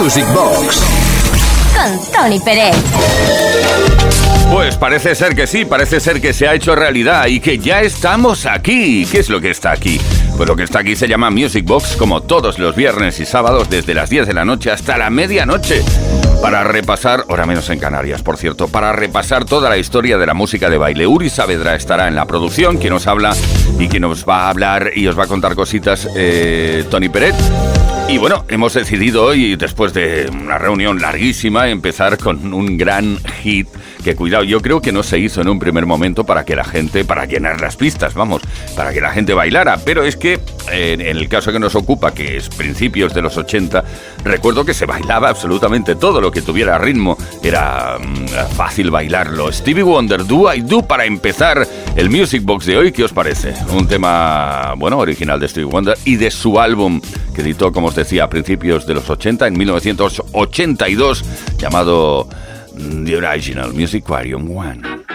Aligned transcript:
Music 0.00 0.24
Box 0.32 0.80
con 1.74 2.12
Tony 2.12 2.38
Pérez. 2.38 2.76
Pues 4.52 4.76
parece 4.76 5.16
ser 5.16 5.34
que 5.34 5.48
sí, 5.48 5.64
parece 5.64 5.98
ser 5.98 6.20
que 6.20 6.32
se 6.32 6.46
ha 6.46 6.54
hecho 6.54 6.76
realidad 6.76 7.26
y 7.26 7.40
que 7.40 7.58
ya 7.58 7.80
estamos 7.82 8.46
aquí. 8.46 9.06
¿Qué 9.10 9.18
es 9.18 9.28
lo 9.28 9.40
que 9.40 9.50
está 9.50 9.72
aquí? 9.72 10.00
Pues 10.36 10.48
lo 10.48 10.54
que 10.54 10.62
está 10.62 10.80
aquí 10.80 10.94
se 10.94 11.08
llama 11.08 11.30
Music 11.30 11.64
Box, 11.64 11.96
como 11.96 12.22
todos 12.22 12.60
los 12.60 12.76
viernes 12.76 13.18
y 13.18 13.26
sábados, 13.26 13.68
desde 13.68 13.92
las 13.92 14.08
10 14.08 14.28
de 14.28 14.34
la 14.34 14.44
noche 14.44 14.70
hasta 14.70 14.96
la 14.96 15.10
medianoche. 15.10 15.82
Para 16.40 16.62
repasar, 16.62 17.24
ahora 17.28 17.44
menos 17.44 17.68
en 17.68 17.80
Canarias, 17.80 18.22
por 18.22 18.36
cierto, 18.36 18.68
para 18.68 18.92
repasar 18.92 19.44
toda 19.44 19.68
la 19.68 19.78
historia 19.78 20.16
de 20.16 20.26
la 20.26 20.34
música 20.34 20.70
de 20.70 20.78
baile. 20.78 21.08
Uri 21.08 21.28
Saavedra 21.28 21.74
estará 21.74 22.06
en 22.06 22.14
la 22.14 22.26
producción, 22.26 22.78
quien 22.78 22.92
nos 22.92 23.08
habla 23.08 23.34
y 23.80 23.88
quien 23.88 24.02
nos 24.02 24.24
va 24.24 24.42
a 24.42 24.50
hablar 24.50 24.92
y 24.94 25.08
os 25.08 25.18
va 25.18 25.24
a 25.24 25.28
contar 25.28 25.56
cositas, 25.56 26.08
eh, 26.14 26.84
Tony 26.88 27.08
Peret. 27.08 27.34
Y 28.08 28.16
bueno, 28.16 28.46
hemos 28.48 28.72
decidido 28.72 29.22
hoy, 29.22 29.56
después 29.56 29.92
de 29.92 30.30
una 30.32 30.56
reunión 30.56 30.98
larguísima, 30.98 31.68
empezar 31.68 32.16
con 32.16 32.54
un 32.54 32.78
gran 32.78 33.18
hit 33.42 33.68
que 34.02 34.16
cuidado, 34.16 34.44
yo 34.44 34.62
creo 34.62 34.80
que 34.80 34.92
no 34.92 35.02
se 35.02 35.18
hizo 35.18 35.42
en 35.42 35.48
un 35.48 35.58
primer 35.58 35.84
momento 35.84 36.24
para 36.24 36.46
que 36.46 36.56
la 36.56 36.64
gente, 36.64 37.04
para 37.04 37.26
llenar 37.26 37.60
las 37.60 37.76
pistas, 37.76 38.14
vamos, 38.14 38.40
para 38.74 38.94
que 38.94 39.02
la 39.02 39.10
gente 39.10 39.34
bailara, 39.34 39.76
pero 39.84 40.04
es 40.04 40.16
que 40.16 40.40
en, 40.72 41.02
el 41.02 41.28
caso 41.28 41.52
que 41.52 41.58
nos 41.58 41.74
ocupa, 41.74 42.14
que 42.14 42.38
es 42.38 42.48
principios 42.48 43.12
de 43.12 43.20
los 43.20 43.36
80, 43.36 43.84
recuerdo 44.28 44.64
que 44.64 44.74
se 44.74 44.86
bailaba 44.86 45.28
absolutamente 45.28 45.96
todo 45.96 46.20
lo 46.20 46.30
que 46.30 46.42
tuviera 46.42 46.78
ritmo, 46.78 47.16
era 47.42 47.98
mm, 47.98 48.54
fácil 48.54 48.90
bailarlo. 48.90 49.50
Stevie 49.52 49.82
Wonder, 49.82 50.24
Do 50.24 50.52
I 50.52 50.60
Do, 50.60 50.82
para 50.82 51.04
empezar 51.04 51.66
el 51.96 52.10
Music 52.10 52.42
Box 52.44 52.66
de 52.66 52.76
hoy, 52.76 52.92
¿qué 52.92 53.04
os 53.04 53.12
parece? 53.12 53.54
Un 53.72 53.88
tema, 53.88 54.74
bueno, 54.76 54.98
original 54.98 55.40
de 55.40 55.48
Stevie 55.48 55.70
Wonder 55.70 55.98
y 56.04 56.16
de 56.16 56.30
su 56.30 56.60
álbum 56.60 57.00
que 57.34 57.42
editó, 57.42 57.72
como 57.72 57.88
os 57.88 57.94
decía, 57.94 58.24
a 58.24 58.28
principios 58.28 58.86
de 58.86 58.94
los 58.94 59.08
80, 59.08 59.46
en 59.46 59.58
1982, 59.58 61.24
llamado 61.58 62.28
The 63.04 63.16
Original 63.16 63.72
Music 63.72 64.04
Aquarium 64.04 64.50
1. 64.50 65.07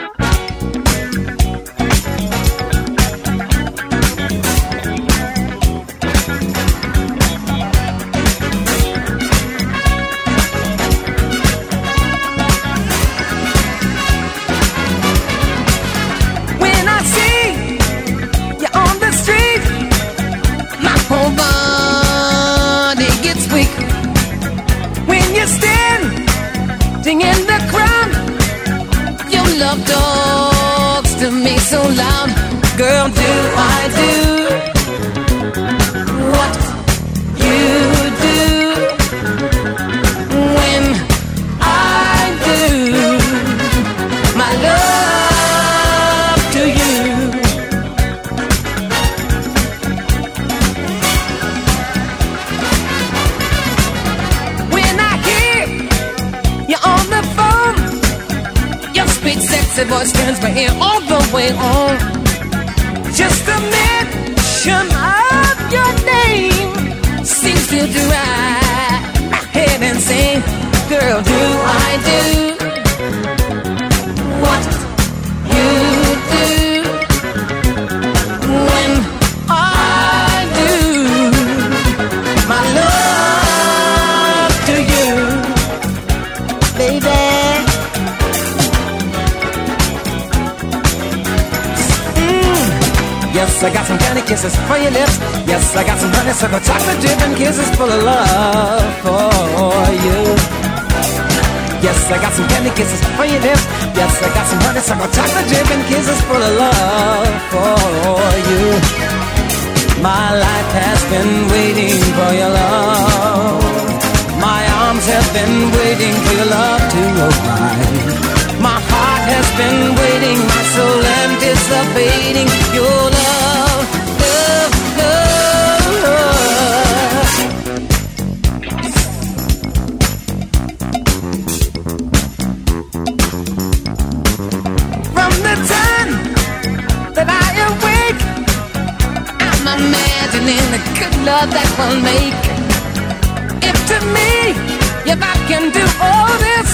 Can 145.53 145.69
do 145.71 145.85
all 146.01 146.33
this, 146.47 146.69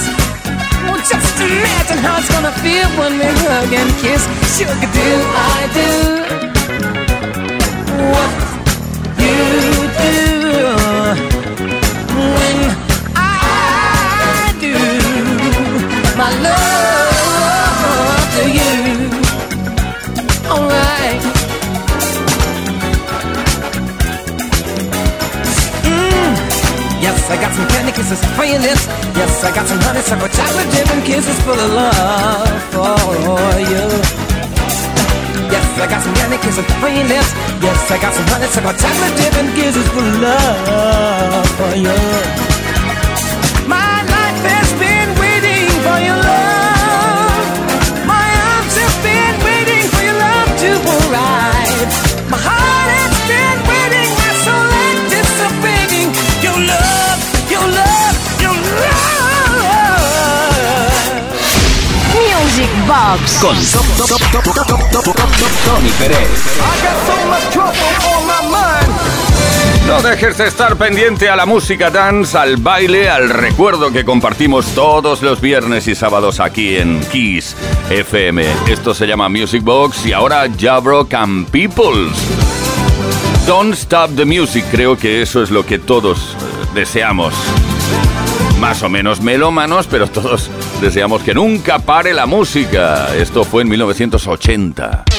well, 0.87 0.95
just 1.11 1.35
imagine 1.41 1.97
how 1.97 2.17
it's 2.17 2.31
gonna 2.31 2.53
feel 2.63 2.87
when 2.99 3.11
we 3.19 3.27
hug 3.43 3.73
and 3.73 3.91
kiss. 3.99 4.23
Sugar, 4.55 4.87
do 4.95 5.07
I 5.35 5.59
do 5.79 5.89
what 8.11 8.38
some 27.59 27.67
candy 27.75 27.91
kisses 27.91 28.21
for 28.35 28.45
your 28.45 28.59
lips. 28.59 28.87
Yes, 29.19 29.43
I 29.43 29.51
got 29.51 29.67
some 29.67 29.81
honeysuckle 29.83 30.29
chocolate 30.31 30.69
dip 30.71 30.89
and 30.95 31.03
kisses 31.03 31.39
full 31.43 31.59
of 31.59 31.71
love 31.75 32.61
for 32.71 33.59
you. 33.59 33.85
Yes, 35.51 35.67
I 35.75 35.85
got 35.91 36.01
some 36.03 36.15
candy 36.15 36.37
kisses 36.37 36.65
for 36.79 36.87
your 36.87 37.07
lips. 37.11 37.29
Yes, 37.59 37.91
I 37.91 37.97
got 37.99 38.13
some 38.15 38.27
honeysuckle 38.31 38.75
chocolate 38.79 39.15
dip 39.19 39.35
and 39.41 39.49
kisses 39.55 39.87
full 39.91 40.07
of 40.07 40.17
love 40.23 41.47
for 41.59 41.75
you. 41.75 42.58
Box 62.89 63.37
con 63.39 63.55
Tony 65.63 65.89
Pérez. 65.99 66.57
No 69.85 70.01
dejes 70.01 70.39
de 70.39 70.47
estar 70.47 70.75
pendiente 70.75 71.29
a 71.29 71.35
la 71.35 71.45
música 71.45 71.91
dance, 71.91 72.35
al 72.35 72.57
baile, 72.57 73.07
al 73.07 73.29
recuerdo 73.29 73.91
que 73.91 74.03
compartimos 74.03 74.65
todos 74.73 75.21
los 75.21 75.39
viernes 75.39 75.87
y 75.87 75.93
sábados 75.93 76.39
aquí 76.39 76.77
en 76.77 76.99
Kiss 77.11 77.55
FM. 77.91 78.43
Esto 78.67 78.95
se 78.95 79.05
llama 79.05 79.29
Music 79.29 79.63
Box 79.63 80.07
y 80.07 80.13
ahora 80.13 80.47
Jabrock 80.57 81.13
and 81.13 81.47
Peoples. 81.51 82.17
Don't 83.45 83.75
Stop 83.75 84.15
the 84.15 84.25
Music. 84.25 84.65
Creo 84.71 84.97
que 84.97 85.21
eso 85.21 85.43
es 85.43 85.51
lo 85.51 85.63
que 85.63 85.77
todos 85.77 86.17
eh, 86.19 86.65
deseamos. 86.73 87.35
Más 88.59 88.81
o 88.81 88.89
menos 88.89 89.21
melómanos, 89.21 89.85
pero 89.85 90.07
todos 90.07 90.49
deseamos 90.81 91.21
que 91.23 91.33
nunca 91.33 91.79
pare 91.79 92.13
la 92.13 92.25
música. 92.25 93.15
Esto 93.15 93.43
fue 93.43 93.63
en 93.63 93.69
1980. 93.69 95.18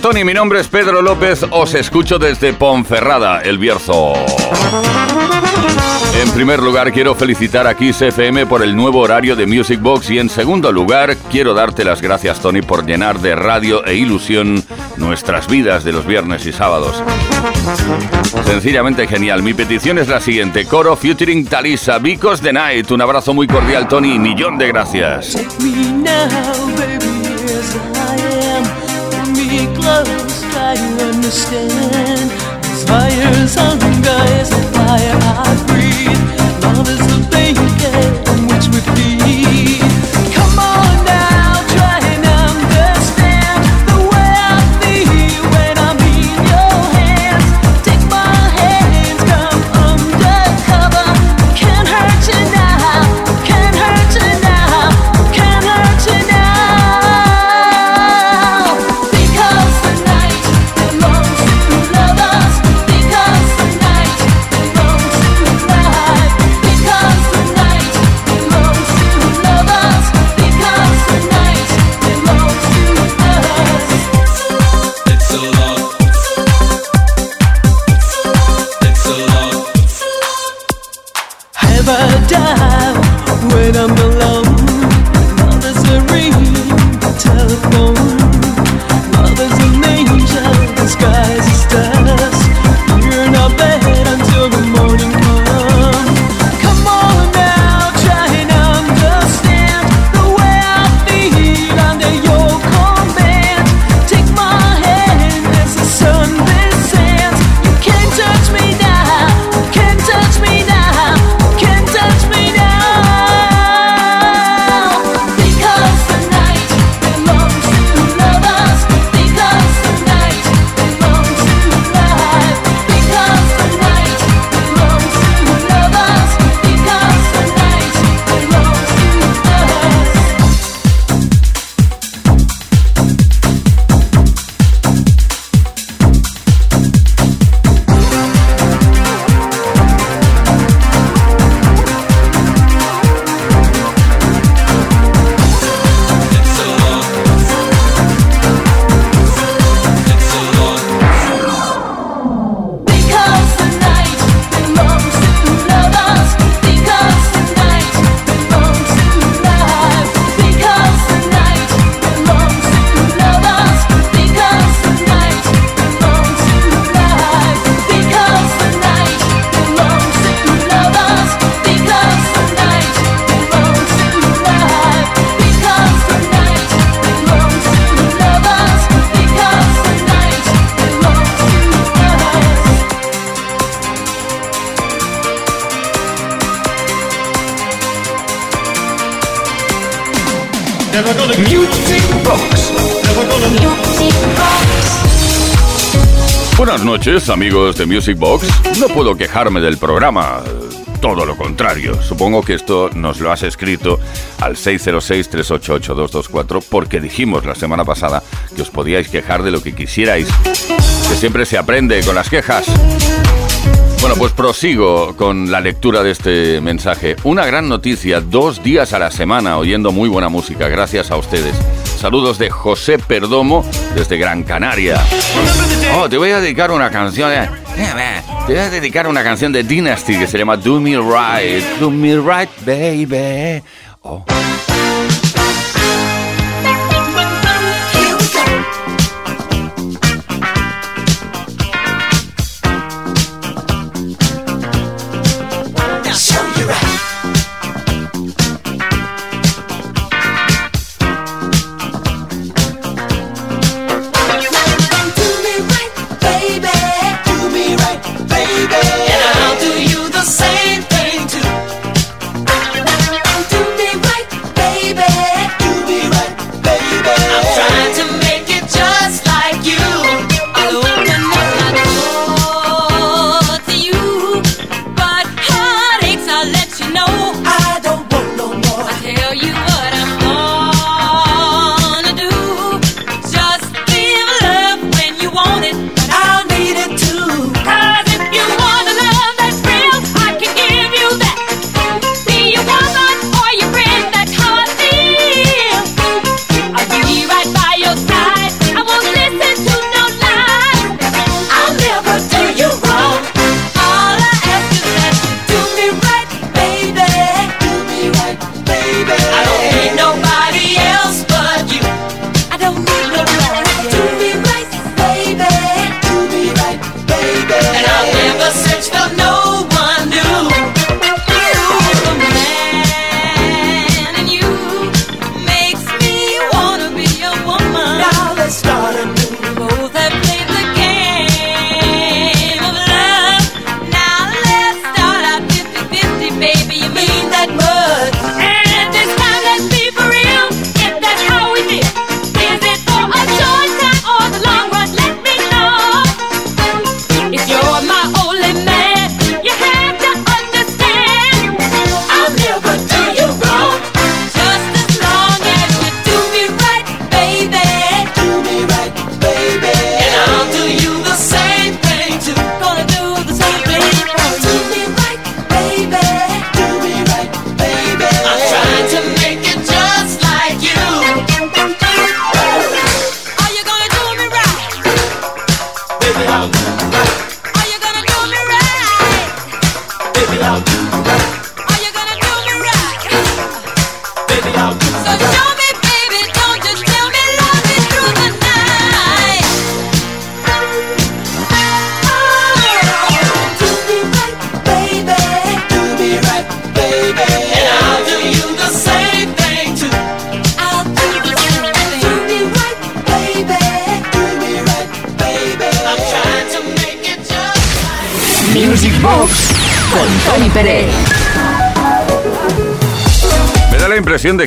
Tony, 0.00 0.24
mi 0.24 0.34
nombre 0.34 0.60
es 0.60 0.68
Pedro 0.68 1.02
López, 1.02 1.44
os 1.50 1.74
escucho 1.74 2.18
desde 2.18 2.52
Ponferrada, 2.52 3.40
El 3.40 3.58
Bierzo. 3.58 4.14
En 6.20 6.30
primer 6.32 6.60
lugar, 6.60 6.92
quiero 6.92 7.14
felicitar 7.14 7.66
a 7.66 7.76
Kiss 7.76 8.02
FM 8.02 8.46
por 8.46 8.62
el 8.62 8.74
nuevo 8.74 9.00
horario 9.00 9.36
de 9.36 9.46
Music 9.46 9.80
Box 9.80 10.10
y 10.10 10.18
en 10.18 10.28
segundo 10.28 10.72
lugar, 10.72 11.16
quiero 11.30 11.54
darte 11.54 11.84
las 11.84 12.02
gracias 12.02 12.40
Tony 12.40 12.62
por 12.62 12.84
llenar 12.84 13.20
de 13.20 13.36
radio 13.36 13.84
e 13.84 13.94
ilusión 13.94 14.64
nuestras 14.96 15.48
vidas 15.48 15.84
de 15.84 15.92
los 15.92 16.06
viernes 16.06 16.44
y 16.46 16.52
sábados. 16.52 17.02
Sencillamente 18.44 19.06
genial. 19.06 19.42
Mi 19.42 19.54
petición 19.54 19.98
es 19.98 20.08
la 20.08 20.20
siguiente. 20.20 20.66
Coro 20.66 20.96
featuring 20.96 21.46
Talisa, 21.46 21.98
Vicos 21.98 22.40
the 22.40 22.52
Night. 22.52 22.90
Un 22.90 23.02
abrazo 23.02 23.32
muy 23.32 23.46
cordial, 23.46 23.86
Tony, 23.86 24.18
millón 24.18 24.58
de 24.58 24.68
gracias. 24.68 25.36
me 25.60 27.13
close, 29.74 30.42
try 30.52 30.74
to 30.74 31.04
understand. 31.10 32.30
This 32.62 32.84
fire's 32.84 33.54
hunger 33.54 34.22
is 34.40 34.50
the 34.50 34.62
fire 34.74 35.18
I 35.22 35.50
breathe. 35.68 36.22
Love 36.62 36.88
is 36.88 37.04
the 37.10 37.18
blanket 37.30 38.28
on 38.28 38.38
which 38.48 38.66
we 38.72 38.80
feed. 38.94 39.23
Noches, 197.24 197.30
amigos 197.30 197.76
de 197.76 197.86
Music 197.86 198.18
Box. 198.18 198.46
No 198.78 198.88
puedo 198.88 199.16
quejarme 199.16 199.62
del 199.62 199.78
programa. 199.78 200.42
Todo 201.00 201.24
lo 201.24 201.38
contrario. 201.38 202.02
Supongo 202.02 202.42
que 202.42 202.52
esto 202.52 202.90
nos 202.94 203.18
lo 203.20 203.32
has 203.32 203.42
escrito 203.42 203.98
al 204.40 204.56
606-388-224 204.56 206.62
porque 206.68 207.00
dijimos 207.00 207.46
la 207.46 207.54
semana 207.54 207.82
pasada 207.84 208.22
que 208.54 208.60
os 208.60 208.68
podíais 208.68 209.08
quejar 209.08 209.42
de 209.42 209.52
lo 209.52 209.62
que 209.62 209.74
quisierais. 209.74 210.28
Que 210.44 211.16
siempre 211.16 211.46
se 211.46 211.56
aprende 211.56 212.04
con 212.04 212.14
las 212.14 212.28
quejas. 212.28 212.66
Bueno, 214.00 214.16
pues 214.16 214.32
prosigo 214.32 215.16
con 215.16 215.50
la 215.50 215.62
lectura 215.62 216.02
de 216.02 216.10
este 216.10 216.60
mensaje. 216.60 217.16
Una 217.24 217.46
gran 217.46 217.70
noticia, 217.70 218.20
dos 218.20 218.62
días 218.62 218.92
a 218.92 218.98
la 218.98 219.10
semana 219.10 219.56
oyendo 219.56 219.92
muy 219.92 220.10
buena 220.10 220.28
música, 220.28 220.68
gracias 220.68 221.10
a 221.10 221.16
ustedes. 221.16 221.56
Saludos 222.04 222.36
de 222.36 222.50
José 222.50 222.98
Perdomo 222.98 223.64
desde 223.94 224.18
Gran 224.18 224.42
Canaria. 224.42 225.02
Oh, 225.96 226.06
te 226.06 226.18
voy 226.18 226.32
a 226.32 226.38
dedicar 226.38 226.70
una 226.70 226.90
canción. 226.90 227.32
Eh. 227.32 227.48
Te 228.46 228.52
voy 228.52 228.60
a 228.60 228.68
dedicar 228.68 229.06
una 229.06 229.24
canción 229.24 229.52
de 229.52 229.62
Dynasty 229.62 230.18
que 230.18 230.26
se 230.26 230.36
llama 230.36 230.58
Do 230.58 230.78
Me 230.80 230.98
Right. 230.98 231.64
Do 231.80 231.90
Me 231.90 232.16
Right, 232.16 232.50
baby. 232.66 233.62
Oh. 234.02 234.22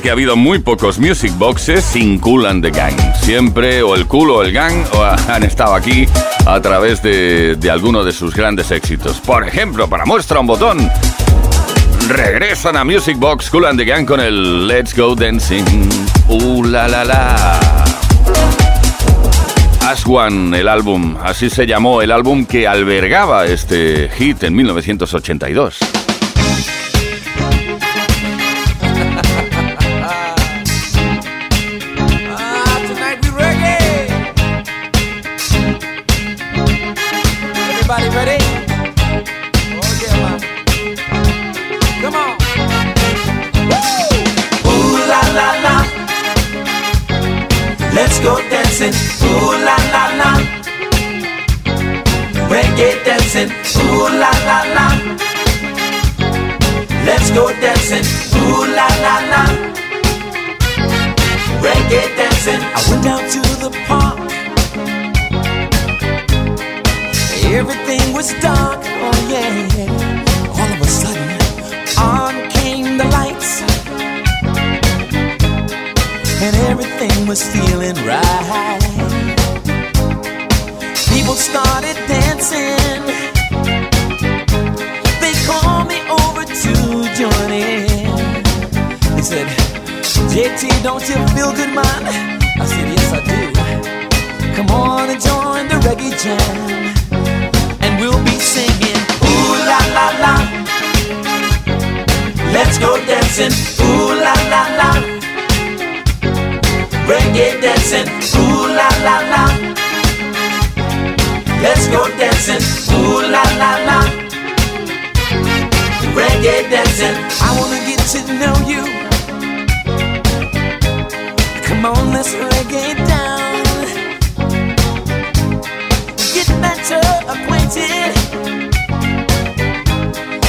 Que 0.02 0.10
ha 0.10 0.14
habido 0.14 0.36
muy 0.36 0.60
pocos 0.60 1.00
music 1.00 1.32
boxes 1.38 1.84
sin 1.84 2.20
Cool 2.20 2.46
and 2.46 2.64
the 2.64 2.72
Gang. 2.72 2.94
Siempre 3.22 3.82
o 3.82 3.96
el 3.96 4.06
Cool 4.06 4.30
o 4.32 4.44
el 4.44 4.52
Gang 4.52 4.74
han 5.28 5.44
estado 5.44 5.74
aquí 5.76 6.06
a 6.46 6.60
través 6.62 7.02
de, 7.02 7.56
de 7.56 7.72
alguno 7.72 8.04
de 8.04 8.12
sus 8.12 8.34
grandes 8.34 8.70
éxitos. 8.72 9.20
Por 9.20 9.48
ejemplo, 9.48 9.88
para 9.90 10.06
muestra 10.06 10.40
un 10.40 10.48
botón, 10.48 10.90
regresan 12.08 12.78
a 12.78 12.84
Music 12.84 13.18
Box 13.18 13.50
Cool 13.50 13.66
and 13.66 13.80
the 13.80 13.86
Gang 13.86 14.06
con 14.06 14.20
el 14.20 14.68
Let's 14.68 14.96
Go 14.96 15.16
Dancing. 15.16 15.64
Uh, 16.28 16.64
la 16.64 16.88
la 16.88 17.04
la. 17.04 17.60
As 19.88 20.06
One, 20.06 20.60
el 20.60 20.68
álbum, 20.68 21.18
así 21.24 21.50
se 21.50 21.66
llamó 21.66 22.02
el 22.02 22.12
álbum 22.12 22.46
que 22.46 22.68
albergaba 22.68 23.46
este 23.46 24.10
hit 24.18 24.44
en 24.44 24.56
1982. 24.56 26.07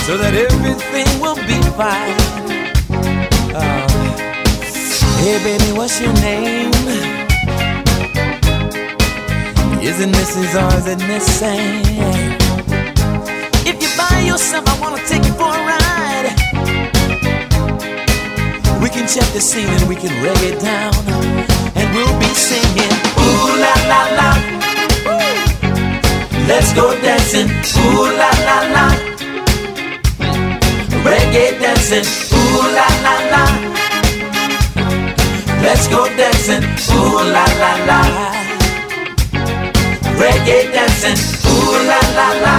So 0.09 0.17
that 0.17 0.33
everything 0.33 1.05
will 1.21 1.37
be 1.45 1.61
fine. 1.77 2.17
Uh, 3.53 3.85
hey, 5.21 5.37
baby, 5.45 5.77
what's 5.77 6.01
your 6.01 6.15
name? 6.25 6.73
Is 9.85 10.01
it 10.01 10.09
Mrs. 10.09 10.57
or 10.57 10.73
is 10.81 10.87
it 10.89 11.01
Miss? 11.05 11.29
If 13.69 13.77
you're 13.83 13.97
by 14.01 14.25
yourself, 14.25 14.65
I 14.67 14.81
wanna 14.81 15.05
take 15.05 15.25
you 15.29 15.35
for 15.37 15.53
a 15.53 15.61
ride. 15.69 16.33
We 18.81 18.89
can 18.89 19.07
check 19.07 19.29
the 19.37 19.43
scene 19.43 19.69
and 19.69 19.87
we 19.91 19.95
can 19.95 20.09
reggae 20.25 20.57
it 20.57 20.61
down, 20.65 20.97
and 21.77 21.87
we'll 21.93 22.19
be 22.19 22.33
singing 22.33 22.95
ooh 23.21 23.61
la 23.61 23.75
la 23.93 24.03
la. 24.19 24.31
Let's 26.49 26.73
go 26.73 26.97
dancing, 27.03 27.51
ooh 27.77 28.09
la 28.17 28.31
la 28.49 28.59
la. 28.73 29.08
Reggae 31.05 31.59
dancing, 31.61 32.07
ooh 32.33 32.63
la 32.77 32.89
la 33.05 33.15
la. 33.33 33.43
Let's 35.63 35.87
go 35.89 36.07
dancing, 36.17 36.65
ooh 36.93 37.23
la 37.35 37.45
la 37.63 37.73
la. 37.89 38.01
Reggae 40.21 40.73
dancing, 40.73 41.19
ooh 41.47 41.79
la 41.91 42.01
la 42.19 42.29
la. 42.45 42.55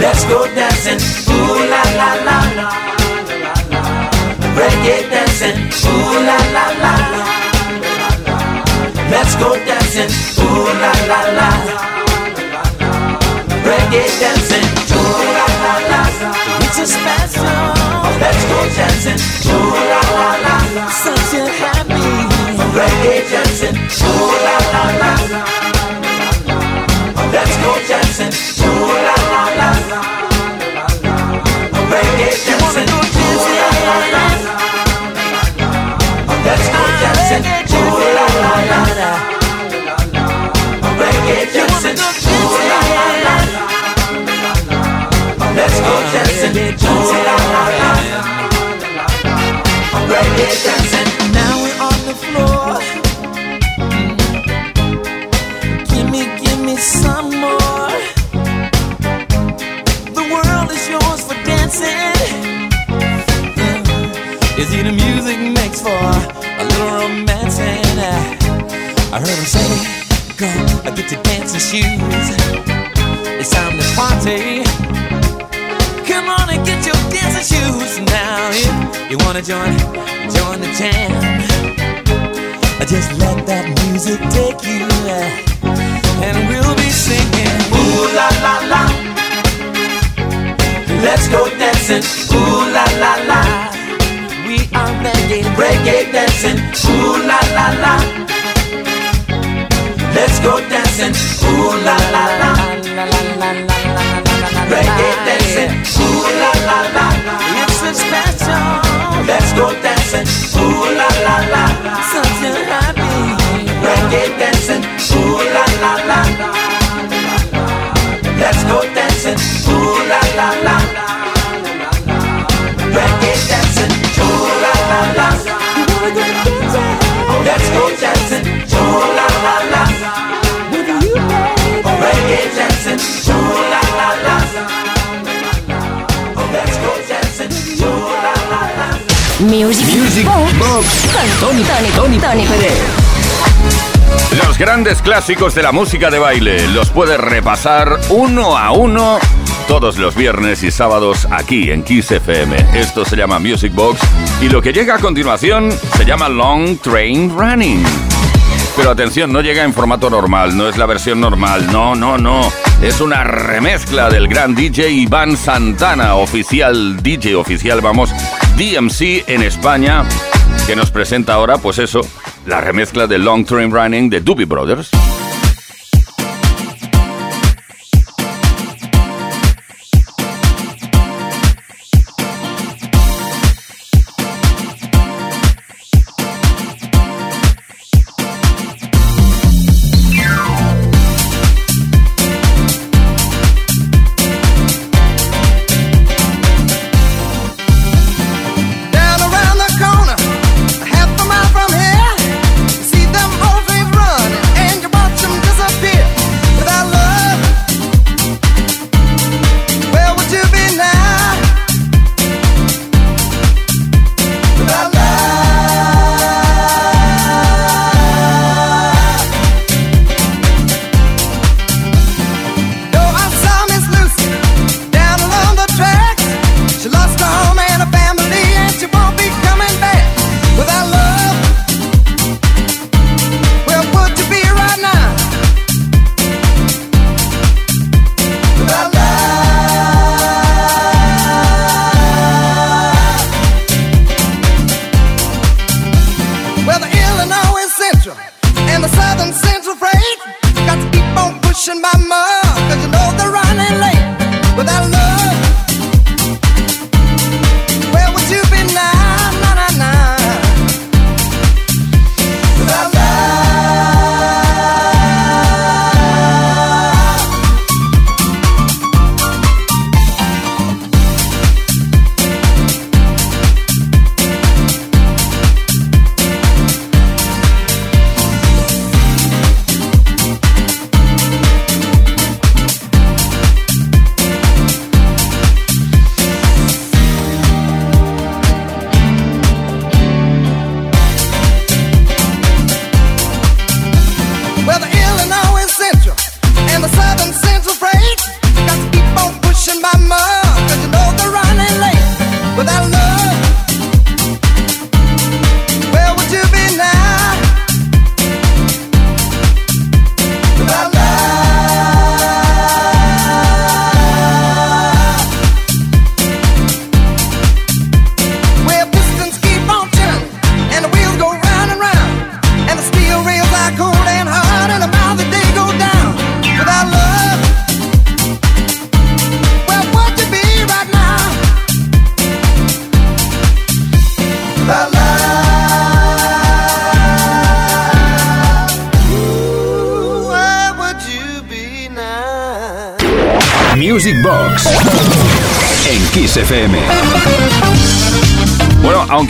Let's 0.00 0.24
go 0.24 0.46
dancing, 0.54 1.00
ooh 1.32 1.58
la 1.72 1.82
la 1.98 2.10
la. 2.26 2.38
Reggae 4.58 4.96
dancing, 5.10 5.58
ooh 5.90 6.14
la 6.28 6.38
la 6.56 6.66
la. 6.82 6.94
Let's 9.10 9.34
go 9.36 9.50
dancing, 9.66 10.10
ooh 10.42 10.68
la 10.82 10.92
la 11.10 11.20
la. 11.38 11.50
Reggae 13.68 14.04
dancing, 14.20 14.66
la 15.36 15.46
la 15.64 15.74
la. 15.90 16.02
It's 16.64 16.78
a 16.78 16.86
special. 16.86 17.44
Let's 18.20 18.42
go 18.50 18.58
dancing, 18.76 19.20
ooh 19.52 19.74
la 19.90 20.02
la 20.16 20.28
la. 20.44 20.56
Such 20.90 21.34
a 21.40 21.42
happy. 21.60 22.08
Reggae 22.76 23.16
dancing, 23.30 23.76
ooh 24.08 24.34
la 24.46 24.56
la 24.72 24.84
la. 25.00 25.12
Let's 27.34 27.54
go 27.62 27.72
dancing, 27.88 28.34
ooh 28.64 28.92
la 29.06 29.16
la 29.32 29.44
la. 29.60 29.70
Reggae 31.92 32.30
dancing, 32.46 32.90
ooh 32.90 33.46
la 33.58 33.68
la 33.86 33.96
la. 34.14 34.24
Let's 36.46 36.66
go 36.74 36.82
dancing, 37.02 37.44
ooh 37.78 37.98
la 38.16 38.26
la 38.40 38.54
la. 38.70 39.10
Reggae 41.00 41.40
dancing, 41.54 41.63
Reggae 46.54 46.78
dancing. 50.62 51.10
Now 51.32 51.52
we're 51.62 51.78
on 51.82 51.98
the 52.06 52.14
floor. 52.14 52.78
Give 55.90 56.06
me, 56.10 56.22
give 56.44 56.60
me 56.60 56.76
some 56.76 57.30
more. 57.40 57.90
The 60.14 60.24
world 60.32 60.70
is 60.70 60.88
yours 60.88 61.20
for 61.26 61.34
dancing. 61.44 62.70
The 64.84 64.92
music 64.92 65.38
makes 65.40 65.80
for 65.80 65.88
a 65.90 66.64
little? 66.64 66.94
I 69.12 69.18
heard 69.20 69.28
him 69.28 69.46
say, 69.46 69.68
"Go, 70.36 70.46
I 70.84 70.90
get 70.94 71.10
your 71.10 71.22
dancing 71.22 71.60
shoes. 71.60 72.28
It's 73.40 73.50
time 73.50 73.78
to 73.78 73.84
party. 73.96 74.83
Shoes 77.64 78.00
now. 78.00 78.50
If 78.52 79.10
you 79.10 79.18
wanna 79.24 79.42
join, 79.42 79.72
join 80.36 80.60
the 80.60 80.70
jam. 80.78 81.12
Just 82.84 83.12
let 83.18 83.46
that 83.46 83.64
music 83.88 84.20
take 84.28 84.60
you, 84.68 84.84
and 86.26 86.36
we'll 86.48 86.76
be 86.76 86.90
singing. 87.06 87.56
Ooh 87.72 88.04
la 88.18 88.28
la 88.44 88.54
la. 88.72 88.82
Let's 91.06 91.26
go 91.28 91.48
dancing. 91.58 92.04
Ooh 92.36 92.60
la 92.76 92.84
la 93.02 93.12
la. 93.30 93.40
We 94.46 94.56
are 94.80 94.92
reggae, 95.04 95.40
reggae 95.60 96.12
dancing. 96.12 96.60
Ooh 96.92 97.16
la 97.30 97.40
la 97.56 97.66
la. 97.82 97.94
Let's 100.14 100.38
go 100.40 100.60
dancing. 100.68 101.14
Ooh 101.48 101.72
la 101.88 101.96
la 102.14 102.24
la 102.40 102.50
la 102.96 103.04
la 103.40 103.50
la. 103.86 103.93
Reggae 104.70 105.10
dancing. 105.26 105.72
Ooh 106.00 106.24
la 106.40 106.52
la 106.68 106.78
la. 106.96 107.06
It's 107.86 108.00
special. 108.00 108.64
Let's 109.28 109.52
go 109.52 109.66
dancing. 109.82 110.26
Ooh 110.60 110.84
la 110.98 111.08
la 111.26 111.36
la. 111.52 111.64
Such 112.12 112.42
a 112.48 112.52
happy. 112.70 113.12
Reggae 113.84 114.24
dancing. 114.38 114.82
Ooh 115.16 115.38
la 115.54 115.64
la 115.82 115.92
la. 116.08 116.20
Let's 118.40 118.62
go 118.64 118.78
dancing. 118.96 119.38
Ooh 119.68 119.98
la 120.10 120.20
la 120.38 120.48
la. 120.66 120.76
Reggae 122.96 123.34
dancing. 123.50 123.92
Ooh 124.24 124.48
la 124.64 124.74
la 124.90 125.00
la. 125.18 125.28
Let's 127.46 127.68
go 127.76 127.84
dancing. 128.02 128.44
Ooh 128.80 129.02
la 129.18 129.26
la 129.44 129.56
la. 129.72 129.82
Reggae 132.02 132.42
dancing. 132.56 132.73
Music, 139.44 139.86
Music 139.94 140.24
Box 140.24 140.58
Box. 140.58 141.06
con 141.12 141.48
Tony, 141.50 141.62
Tony, 141.64 141.88
Tony, 141.94 142.18
Tony 142.18 142.46
Pérez. 142.46 142.78
Los 144.46 144.56
grandes 144.56 145.02
clásicos 145.02 145.54
de 145.54 145.62
la 145.62 145.70
música 145.70 146.10
de 146.10 146.18
baile 146.18 146.66
los 146.68 146.88
puedes 146.88 147.20
repasar 147.20 148.00
uno 148.08 148.56
a 148.56 148.72
uno 148.72 149.18
todos 149.68 149.98
los 149.98 150.14
viernes 150.14 150.62
y 150.62 150.70
sábados 150.70 151.28
aquí 151.30 151.70
en 151.70 151.82
Kiss 151.82 152.10
FM. 152.10 152.56
Esto 152.74 153.04
se 153.04 153.16
llama 153.16 153.38
Music 153.38 153.74
Box 153.74 154.00
y 154.40 154.48
lo 154.48 154.62
que 154.62 154.72
llega 154.72 154.94
a 154.94 154.98
continuación 154.98 155.70
se 155.94 156.04
llama 156.06 156.30
Long 156.30 156.78
Train 156.78 157.30
Running. 157.36 157.84
Pero 158.76 158.90
atención, 158.90 159.30
no 159.30 159.40
llega 159.40 159.62
en 159.62 159.74
formato 159.74 160.08
normal, 160.08 160.56
no 160.56 160.68
es 160.68 160.78
la 160.78 160.86
versión 160.86 161.20
normal, 161.20 161.70
no, 161.70 161.94
no, 161.94 162.16
no. 162.16 162.50
Es 162.82 163.00
una 163.00 163.22
remezcla 163.22 164.08
del 164.08 164.26
gran 164.26 164.54
DJ 164.54 164.90
Iván 164.90 165.36
Santana, 165.36 166.16
oficial, 166.16 167.00
DJ 167.00 167.36
oficial, 167.36 167.80
vamos, 167.80 168.10
DMC 168.56 169.28
en 169.28 169.42
España, 169.42 170.04
que 170.66 170.76
nos 170.76 170.92
presenta 170.92 171.34
ahora, 171.34 171.58
pues 171.58 171.78
eso, 171.78 172.02
la 172.46 172.60
remezcla 172.60 173.08
de 173.08 173.18
Long 173.18 173.44
Train 173.44 173.72
Running 173.72 174.08
de 174.08 174.20
Doobie 174.20 174.46
Brothers. 174.46 174.90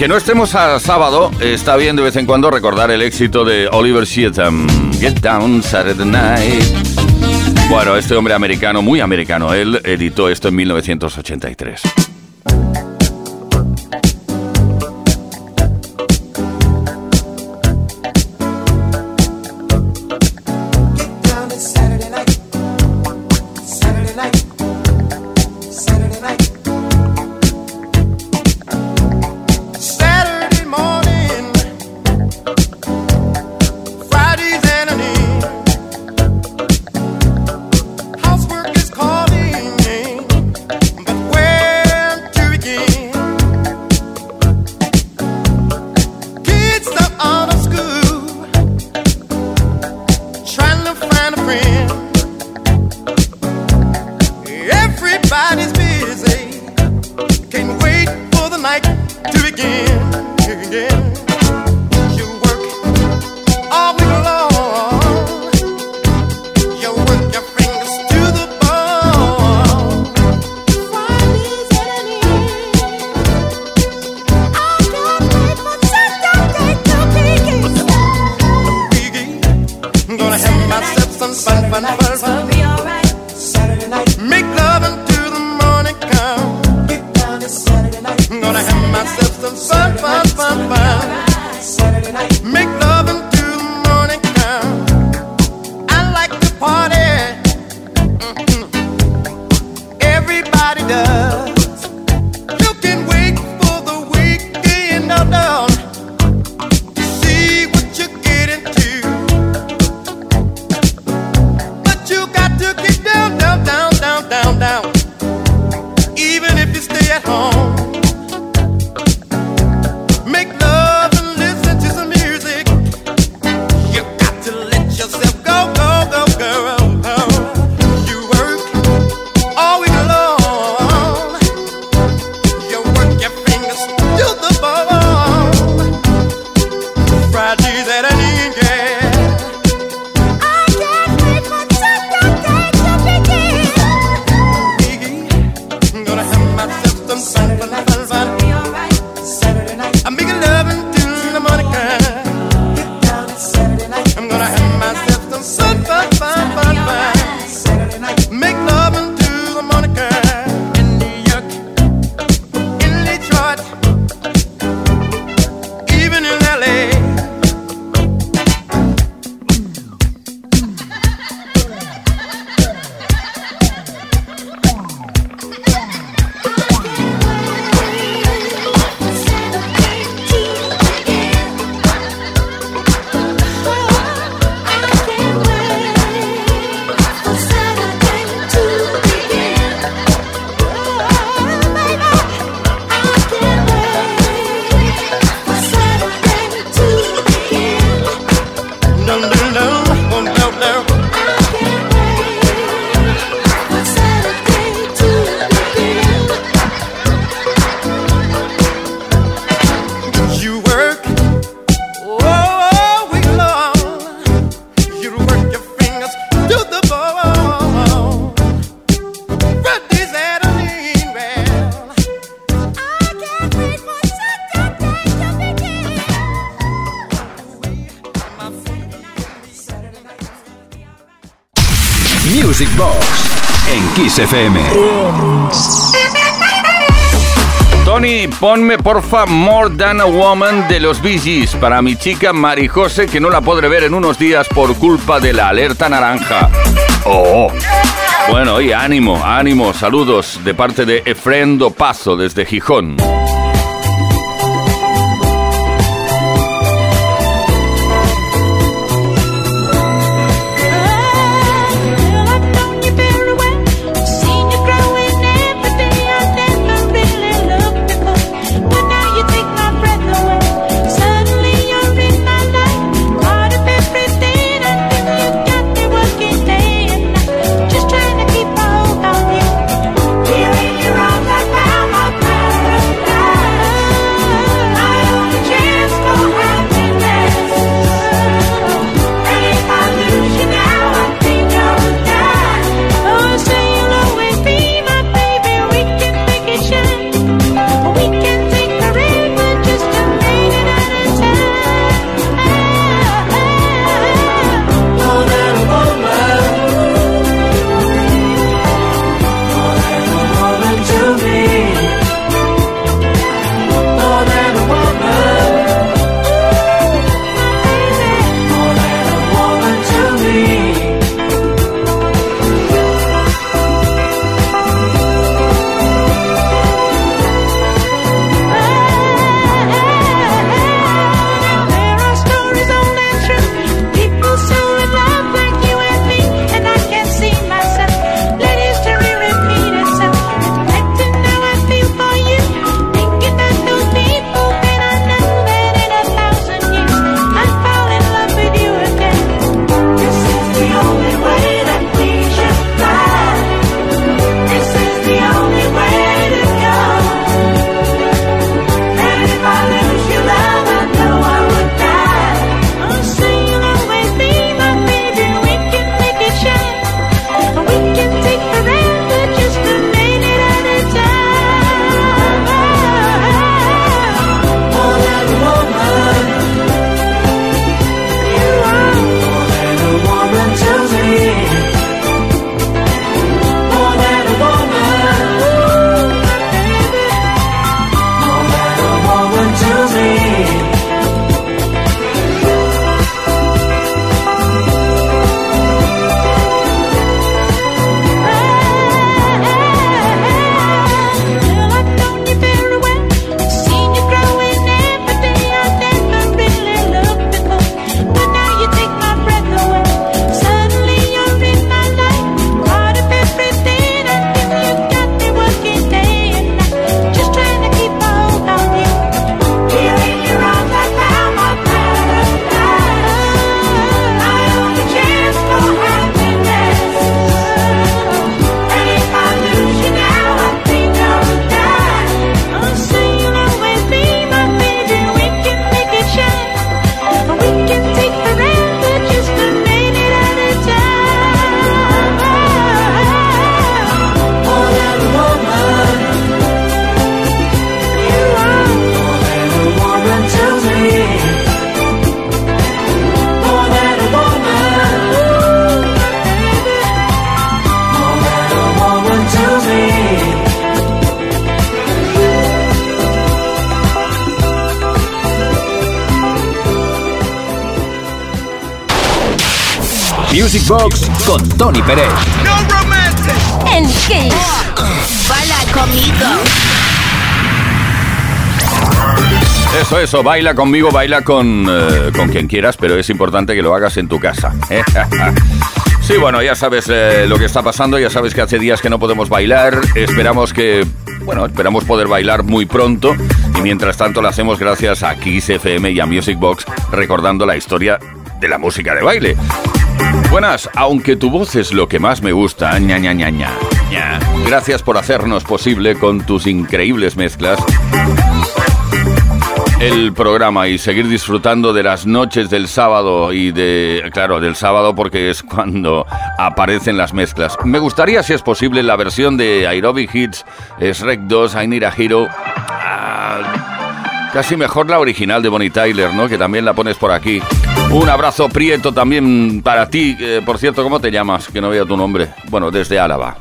Aunque 0.05 0.13
no 0.13 0.19
estemos 0.19 0.55
a 0.55 0.79
sábado, 0.81 1.31
está 1.41 1.77
bien 1.77 1.97
de 1.97 2.03
vez 2.03 2.17
en 2.17 2.27
cuando 2.27 2.51
recordar 2.51 2.91
el 2.91 3.01
éxito 3.01 3.43
de 3.43 3.69
Oliver 3.73 4.05
Sheatham, 4.05 4.93
Get 5.01 5.21
Down 5.21 5.63
Saturday 5.63 6.07
Night. 6.07 6.63
Bueno, 7.71 7.97
este 7.97 8.15
hombre 8.15 8.35
americano, 8.35 8.83
muy 8.83 9.01
americano, 9.01 9.55
él 9.55 9.81
editó 9.83 10.29
esto 10.29 10.49
en 10.49 10.57
1983. 10.57 12.04
FM. 234.19 234.61
Tony, 237.85 238.27
ponme 238.27 238.77
porfa 238.79 239.25
More 239.25 239.77
Than 239.77 240.01
a 240.01 240.05
Woman 240.07 240.67
de 240.67 240.81
los 240.81 241.01
Bee 241.01 241.21
Gees 241.21 241.55
para 241.55 241.81
mi 241.81 241.95
chica 241.95 242.33
Marijose 242.33 243.07
que 243.07 243.21
no 243.21 243.31
la 243.31 243.41
podré 243.41 243.69
ver 243.69 243.85
en 243.85 243.95
unos 243.95 244.19
días 244.19 244.49
por 244.49 244.75
culpa 244.77 245.21
de 245.21 245.33
la 245.33 245.51
alerta 245.51 245.89
naranja. 245.89 246.51
Oh. 247.05 247.53
Bueno, 248.29 248.61
y 248.61 248.73
ánimo, 248.73 249.25
ánimo, 249.25 249.73
saludos 249.73 250.41
de 250.45 250.55
parte 250.55 250.85
de 250.85 251.03
Efrendo 251.07 251.71
Paso 251.71 252.17
desde 252.17 252.45
Gijón. 252.45 252.97
Music 470.55 470.69
Box 470.69 471.11
con 471.27 471.49
Tony 471.59 471.83
Pérez. 471.83 472.07
En 473.75 473.87
Kiss. 473.87 474.33
Baila 475.29 475.57
conmigo. 475.73 476.27
Eso, 479.81 479.99
eso, 479.99 480.23
baila 480.23 480.55
conmigo, 480.55 480.93
baila 480.93 481.23
con, 481.23 481.67
eh, 481.69 482.13
con 482.15 482.29
quien 482.29 482.47
quieras, 482.47 482.77
pero 482.77 482.97
es 482.97 483.11
importante 483.11 483.57
que 483.57 483.63
lo 483.63 483.75
hagas 483.75 483.97
en 483.97 484.07
tu 484.07 484.21
casa. 484.21 484.55
Sí, 486.03 486.19
bueno, 486.19 486.43
ya 486.43 486.55
sabes 486.55 486.85
eh, 486.91 487.25
lo 487.27 487.39
que 487.39 487.47
está 487.47 487.63
pasando, 487.63 487.99
ya 487.99 488.11
sabes 488.11 488.35
que 488.35 488.43
hace 488.43 488.59
días 488.59 488.83
que 488.83 488.91
no 488.91 488.99
podemos 488.99 489.31
bailar, 489.31 489.81
esperamos 489.95 490.53
que, 490.53 490.87
bueno, 491.23 491.47
esperamos 491.47 491.85
poder 491.85 492.09
bailar 492.09 492.43
muy 492.43 492.67
pronto 492.67 493.17
y 493.57 493.63
mientras 493.63 493.97
tanto 493.97 494.21
lo 494.21 494.29
hacemos 494.29 494.59
gracias 494.59 495.03
a 495.03 495.15
Kiss 495.15 495.49
FM 495.49 495.93
y 495.93 496.01
a 496.01 496.05
Music 496.05 496.39
Box 496.39 496.67
recordando 496.93 497.47
la 497.47 497.57
historia 497.57 497.99
de 498.39 498.49
la 498.49 498.59
música 498.59 498.95
de 498.95 499.03
baile. 499.03 499.37
Buenas, 500.35 500.69
aunque 500.75 501.15
tu 501.15 501.31
voz 501.31 501.55
es 501.55 501.73
lo 501.73 501.87
que 501.87 502.01
más 502.01 502.21
me 502.21 502.33
gusta, 502.33 502.77
ña 502.81 502.99
ña 502.99 503.13
ña 503.13 503.31
ña. 503.31 503.53
Gracias 504.45 504.83
por 504.83 504.99
hacernos 504.99 505.45
posible 505.45 505.95
con 505.95 506.27
tus 506.27 506.49
increíbles 506.49 507.17
mezclas 507.17 507.65
el 509.79 510.13
programa 510.13 510.67
y 510.67 510.79
seguir 510.79 511.07
disfrutando 511.07 511.73
de 511.73 511.85
las 511.85 512.05
noches 512.05 512.51
del 512.51 512.67
sábado 512.67 513.33
y 513.33 513.53
de, 513.53 514.11
claro, 514.13 514.41
del 514.41 514.57
sábado 514.57 514.97
porque 514.97 515.31
es 515.31 515.45
cuando 515.45 516.05
aparecen 516.37 516.97
las 516.97 517.15
mezclas. 517.15 517.57
Me 517.65 517.79
gustaría, 517.79 518.25
si 518.25 518.33
es 518.33 518.43
posible, 518.43 518.83
la 518.83 518.97
versión 518.97 519.37
de 519.37 519.69
Aerobic 519.69 520.13
Hits, 520.13 520.45
Shrek 520.81 521.21
2, 521.29 521.55
I 521.63 521.69
Need 521.69 521.85
a 521.85 521.93
Hero. 521.97 522.27
Ah, 522.33 524.31
casi 524.33 524.57
mejor 524.57 524.91
la 524.91 524.99
original 524.99 525.45
de 525.45 525.49
Bonnie 525.49 525.71
Tyler, 525.71 526.13
¿no? 526.13 526.29
Que 526.29 526.39
también 526.39 526.65
la 526.65 526.73
pones 526.73 526.97
por 526.97 527.13
aquí. 527.13 527.41
Un 527.95 528.09
abrazo 528.09 528.49
prieto 528.49 528.93
también 528.93 529.63
para 529.63 529.89
ti. 529.89 530.17
Eh, 530.19 530.43
por 530.45 530.59
cierto, 530.59 530.83
¿cómo 530.83 530.99
te 530.99 531.13
llamas? 531.13 531.47
Que 531.47 531.61
no 531.61 531.71
veo 531.71 531.87
tu 531.87 531.97
nombre. 531.97 532.31
Bueno, 532.51 532.73
desde 532.73 532.99
Álava. 532.99 533.37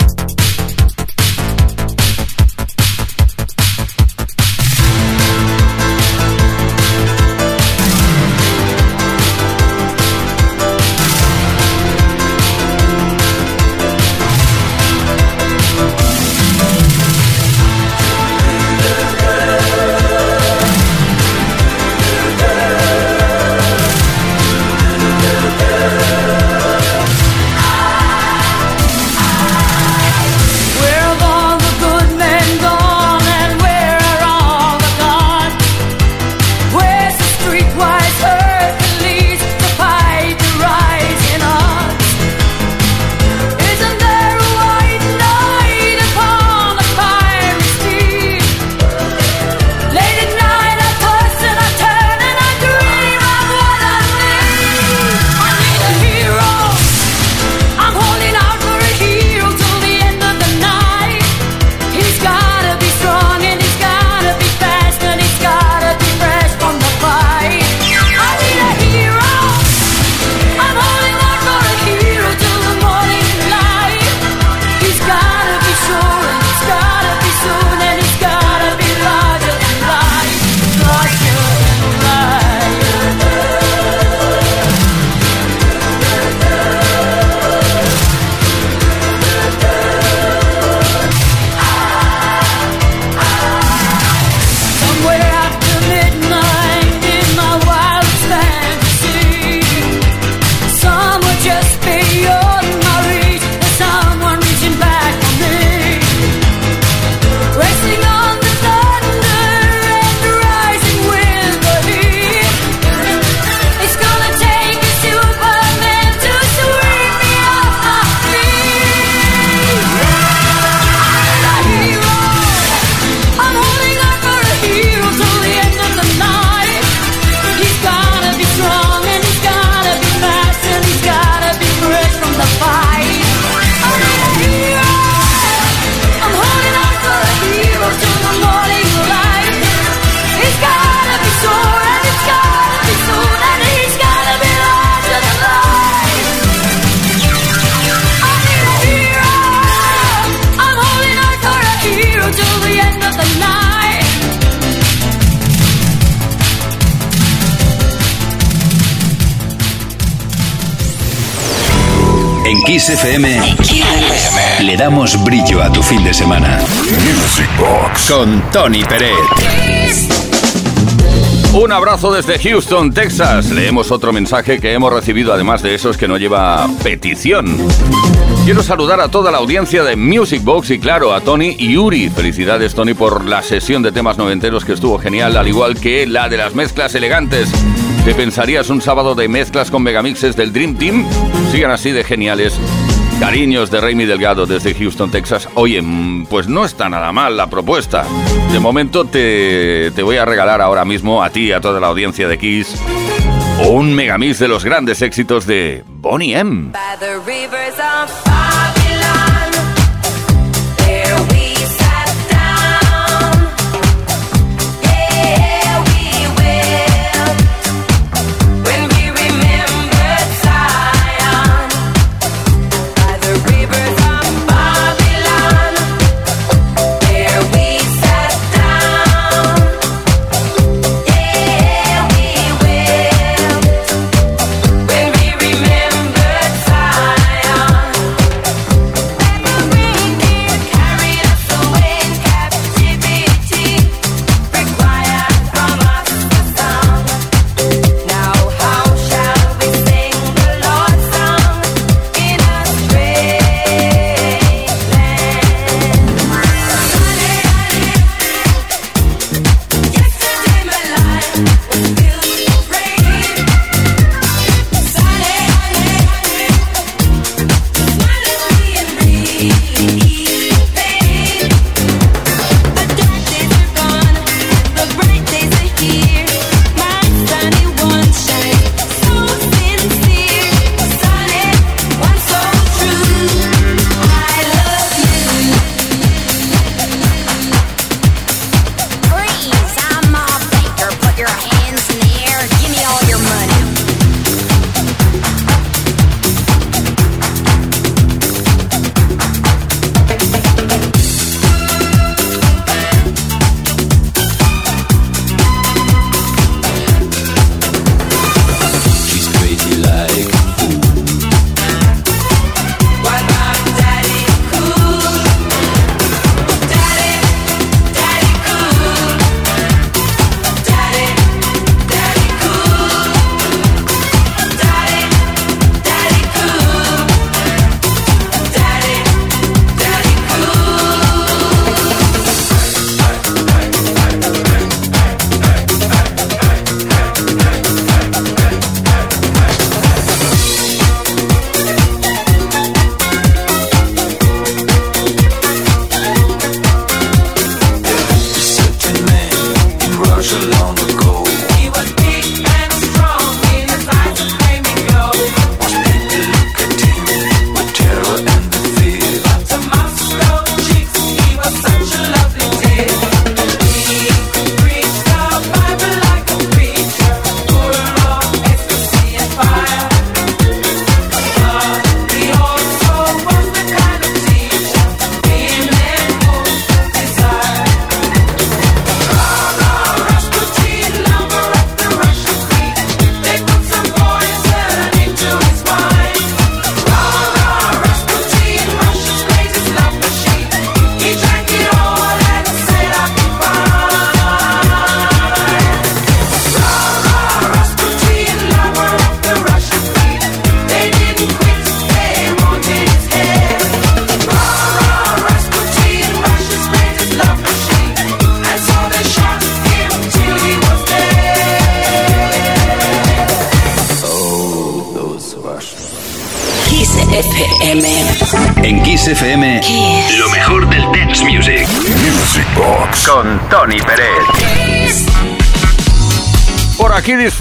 Le 164.62 164.78
damos 164.78 165.22
brillo 165.26 165.62
a 165.62 165.70
tu 165.70 165.84
fin 165.84 166.02
de 166.06 166.14
semana. 166.14 166.58
Music 166.58 167.50
Box 167.60 168.10
con 168.10 168.42
Tony 168.50 168.82
Pérez. 168.86 170.08
Un 171.54 171.74
abrazo 171.74 172.14
desde 172.14 172.40
Houston, 172.40 172.94
Texas. 172.94 173.52
Leemos 173.52 173.92
otro 173.92 174.14
mensaje 174.14 174.62
que 174.62 174.72
hemos 174.72 174.94
recibido, 174.94 175.34
además 175.34 175.62
de 175.62 175.76
esos 175.76 175.98
que 175.98 176.08
no 176.08 176.18
lleva 176.18 176.66
petición. 176.82 177.58
Quiero 178.46 178.64
saludar 178.64 179.02
a 179.02 179.10
toda 179.10 179.32
la 179.32 179.40
audiencia 179.40 179.84
de 179.84 179.98
Music 179.98 180.42
Box 180.42 180.72
y 180.72 180.80
claro, 180.80 181.14
a 181.14 181.20
Tony 181.20 181.58
y 181.60 181.74
Yuri. 181.74 182.10
Felicidades 182.10 182.74
Tony 182.74 182.94
por 182.94 183.26
la 183.26 183.42
sesión 183.42 183.84
de 183.84 183.92
temas 183.92 184.18
noventeros 184.18 184.64
que 184.64 184.72
estuvo 184.72 184.98
genial, 184.98 185.36
al 185.36 185.50
igual 185.50 185.78
que 185.78 186.08
la 186.08 186.30
de 186.30 186.38
las 186.38 186.56
mezclas 186.56 186.96
elegantes. 186.96 187.50
¿Te 188.06 188.16
pensarías 188.16 188.70
un 188.70 188.82
sábado 188.82 189.14
de 189.14 189.28
mezclas 189.28 189.70
con 189.70 189.84
megamixes 189.84 190.38
del 190.38 190.54
Dream 190.54 190.76
Team? 190.76 191.06
Sigan 191.52 191.72
así 191.72 191.92
de 191.92 192.06
geniales. 192.06 192.58
Cariños 193.20 193.72
de 193.72 193.82
Raimi 193.82 194.06
Delgado 194.06 194.46
desde 194.46 194.74
Houston, 194.74 195.12
Texas. 195.12 195.48
Oye, 195.56 195.82
mm, 195.82 196.26
pues 196.26 196.48
no 196.48 196.66
está 196.66 196.90
nada 196.90 197.12
mal 197.12 197.38
la 197.38 197.50
propuesta. 197.50 198.06
De 198.52 198.60
momento 198.60 199.06
te, 199.06 199.92
te 199.92 200.04
voy 200.04 200.18
a 200.18 200.26
regalar 200.26 200.62
ahora 200.62 200.86
mismo 200.86 201.24
a 201.24 201.30
ti 201.30 201.48
y 201.48 201.52
a 201.52 201.62
toda 201.62 201.80
la 201.80 201.88
audiencia 201.88 202.28
de 202.28 202.38
Kiss 202.38 202.78
un 203.70 203.94
megamix 203.94 204.40
de 204.40 204.48
los 204.48 204.66
grandes 204.66 205.02
éxitos 205.02 205.46
de 205.46 205.84
Bonnie 205.88 206.36
M. 206.36 206.72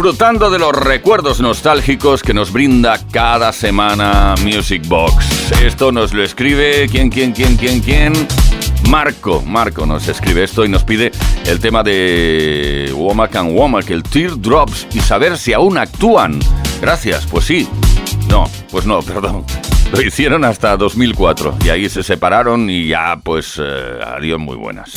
disfrutando 0.03 0.51
de 0.51 0.59
los 0.59 0.73
recuerdos 0.73 1.41
nostálgicos 1.41 2.25
que 2.25 2.35
nos 2.35 2.53
brinda 2.53 2.99
cada 3.13 3.53
semana 3.53 4.35
Music 4.43 4.83
Box. 4.89 5.53
Esto 5.63 5.93
nos 5.93 6.13
lo 6.13 6.25
escribe. 6.25 6.89
¿Quién, 6.91 7.09
quién, 7.09 7.31
quién, 7.31 7.57
quién, 7.57 7.79
quién? 7.79 8.13
Marco, 8.91 9.45
Marco 9.47 9.87
nos 9.87 10.09
escribe 10.09 10.43
esto 10.43 10.65
y 10.65 10.69
nos 10.69 10.83
pide 10.83 11.13
el 11.47 11.61
tema 11.61 11.85
de 11.85 12.93
Womack 12.97 13.37
and 13.37 13.57
Womack, 13.57 13.91
el 13.91 14.03
Teardrops, 14.03 14.89
y 14.93 14.99
saber 14.99 15.39
si 15.39 15.53
aún 15.53 15.79
actúan. 15.79 16.41
Gracias, 16.81 17.25
pues 17.27 17.45
sí. 17.45 17.69
No, 18.27 18.51
pues 18.73 18.85
no, 18.87 19.03
perdón. 19.03 19.45
Lo 19.93 20.03
hicieron 20.03 20.45
hasta 20.45 20.77
2004 20.77 21.59
y 21.65 21.69
ahí 21.69 21.89
se 21.89 22.03
separaron 22.03 22.69
y 22.69 22.89
ya 22.89 23.21
pues 23.23 23.55
eh, 23.63 24.01
adiós 24.05 24.41
muy 24.41 24.57
buenas. 24.57 24.95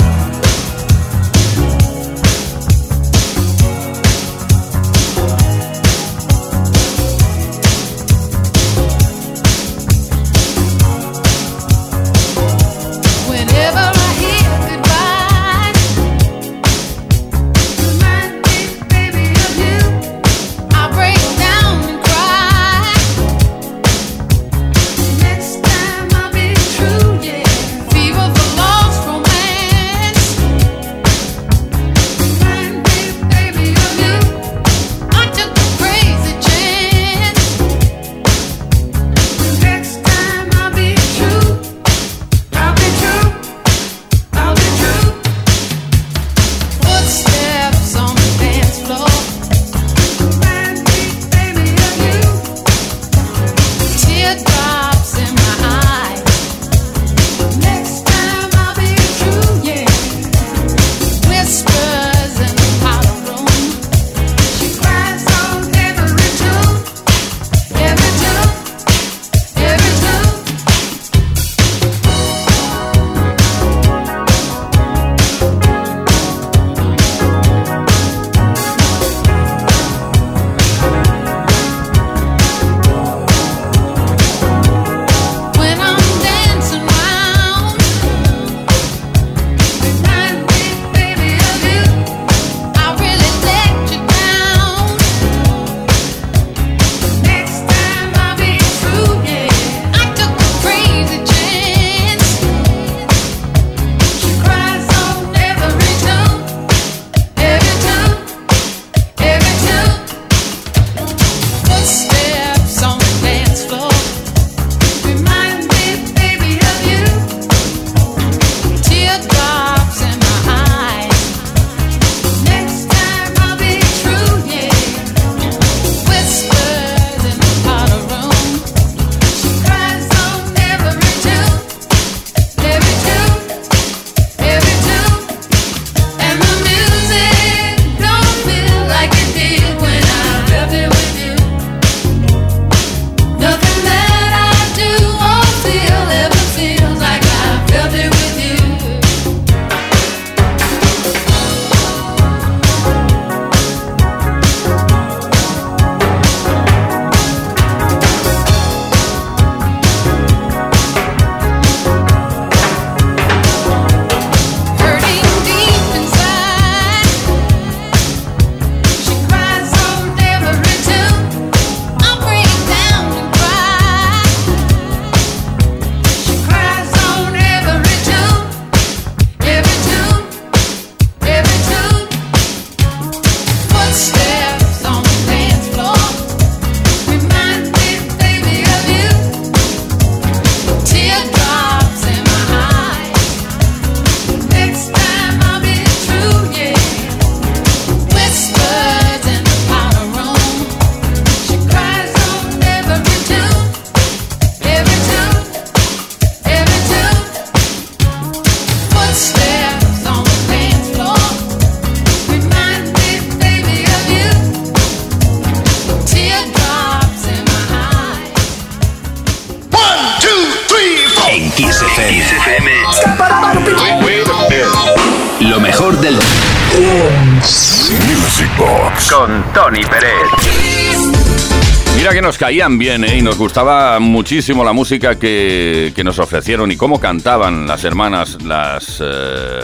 Caían 232.37 232.77
bien 232.77 233.03
¿eh? 233.03 233.17
y 233.17 233.21
nos 233.21 233.37
gustaba 233.37 233.99
muchísimo 233.99 234.63
la 234.63 234.73
música 234.73 235.19
que, 235.19 235.93
nos 236.03 236.19
ofrecieron 236.19 236.71
y 236.71 236.75
cómo 236.75 236.99
cantaban 236.99 237.67
las 237.67 237.83
hermanas, 237.83 238.41
las 238.43 239.01
eh, 239.03 239.59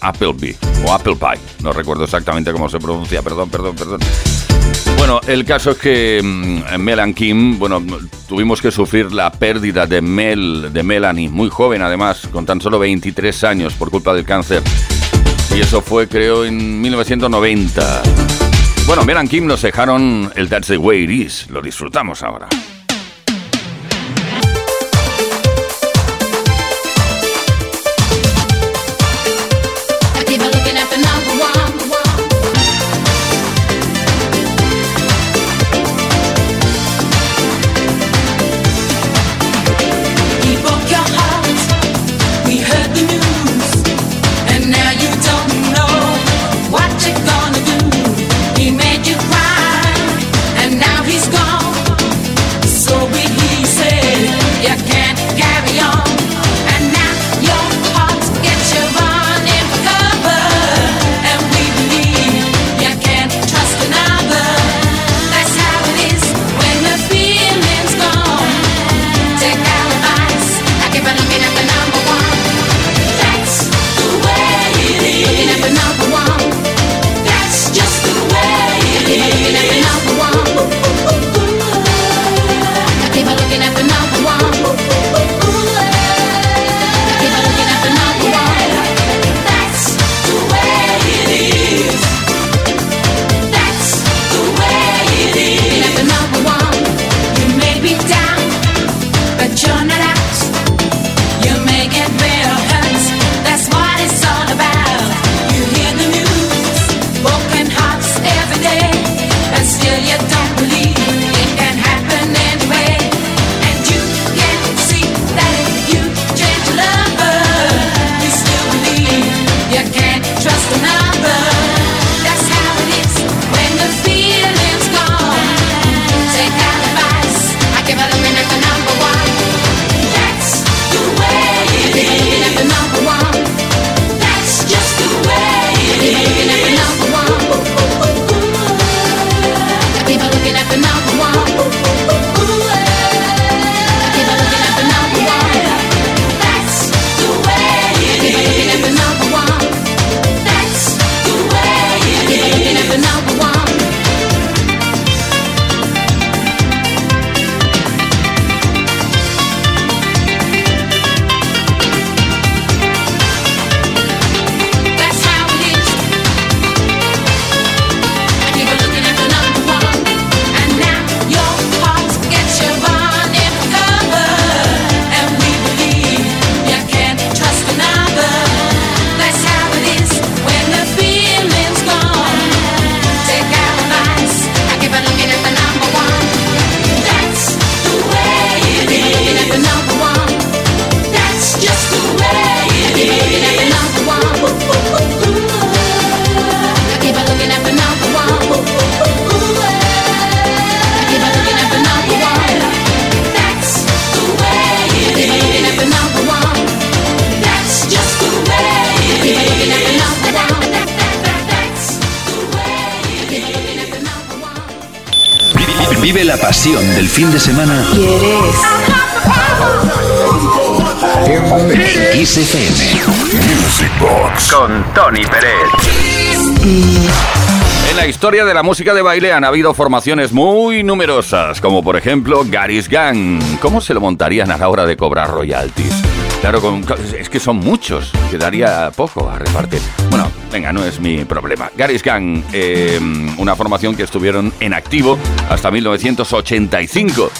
Appleby 0.00 0.56
o 0.84 0.92
Apple 0.92 1.16
Pie. 1.16 1.40
No 1.62 1.72
recuerdo 1.72 2.04
exactamente 2.04 2.52
cómo 2.52 2.68
se 2.68 2.78
pronuncia, 2.78 3.22
perdón, 3.22 3.50
perdón, 3.50 3.76
perdón. 3.76 4.00
Bueno, 4.98 5.20
el 5.26 5.44
caso 5.44 5.72
es 5.72 5.78
que 5.78 6.20
mm, 6.22 6.78
Mel 6.78 7.00
and 7.00 7.14
Kim, 7.14 7.58
bueno, 7.58 7.82
tuvimos 8.28 8.60
que 8.60 8.70
sufrir 8.70 9.12
la 9.12 9.30
pérdida 9.30 9.86
de 9.86 10.00
Mel, 10.00 10.72
de 10.72 10.82
Melanie, 10.82 11.28
muy 11.28 11.48
joven 11.50 11.82
además, 11.82 12.28
con 12.32 12.46
tan 12.46 12.60
solo 12.60 12.78
23 12.78 13.44
años 13.44 13.74
por 13.74 13.90
culpa 13.90 14.14
del 14.14 14.24
cáncer. 14.24 14.62
Y 15.54 15.60
eso 15.60 15.80
fue, 15.80 16.08
creo, 16.08 16.44
en 16.44 16.80
1990. 16.80 18.45
Bueno, 18.86 19.04
Melan 19.04 19.26
Kim 19.26 19.46
nos 19.46 19.62
dejaron 19.62 20.30
el 20.36 20.48
That's 20.48 20.68
the 20.68 20.78
Way 20.78 21.02
It 21.04 21.10
Is. 21.10 21.50
Lo 21.50 21.60
disfrutamos 21.60 22.22
ahora. 22.22 22.48
Fin 217.16 217.32
de 217.32 217.40
semana. 217.40 217.82
¿Quieres? 217.94 218.56
En 221.64 222.26
XFM. 222.26 223.06
Music 223.54 223.90
Box. 223.98 224.52
Con 224.52 224.84
Tony 224.92 225.24
Pérez. 225.24 225.70
En 227.90 227.96
la 227.96 228.06
historia 228.06 228.44
de 228.44 228.52
la 228.52 228.62
música 228.62 228.92
de 228.92 229.00
baile 229.00 229.32
han 229.32 229.44
habido 229.44 229.72
formaciones 229.72 230.34
muy 230.34 230.82
numerosas, 230.82 231.62
como 231.62 231.82
por 231.82 231.96
ejemplo 231.96 232.44
Gary's 232.46 232.86
Gang. 232.86 233.40
¿Cómo 233.62 233.80
se 233.80 233.94
lo 233.94 234.02
montarían 234.02 234.50
a 234.50 234.58
la 234.58 234.68
hora 234.68 234.84
de 234.84 234.98
cobrar 234.98 235.30
royalties? 235.30 235.95
Claro, 236.40 236.80
es 237.18 237.28
que 237.28 237.40
son 237.40 237.56
muchos, 237.56 238.12
quedaría 238.30 238.90
poco 238.94 239.28
a 239.28 239.38
repartir. 239.38 239.80
Bueno, 240.10 240.30
venga, 240.52 240.72
no 240.72 240.84
es 240.84 241.00
mi 241.00 241.24
problema. 241.24 241.70
Gary's 241.76 242.02
Gang, 242.02 242.42
eh, 242.52 243.00
una 243.38 243.56
formación 243.56 243.96
que 243.96 244.04
estuvieron 244.04 244.52
en 244.60 244.74
activo 244.74 245.18
hasta 245.50 245.70
1985. 245.70 247.30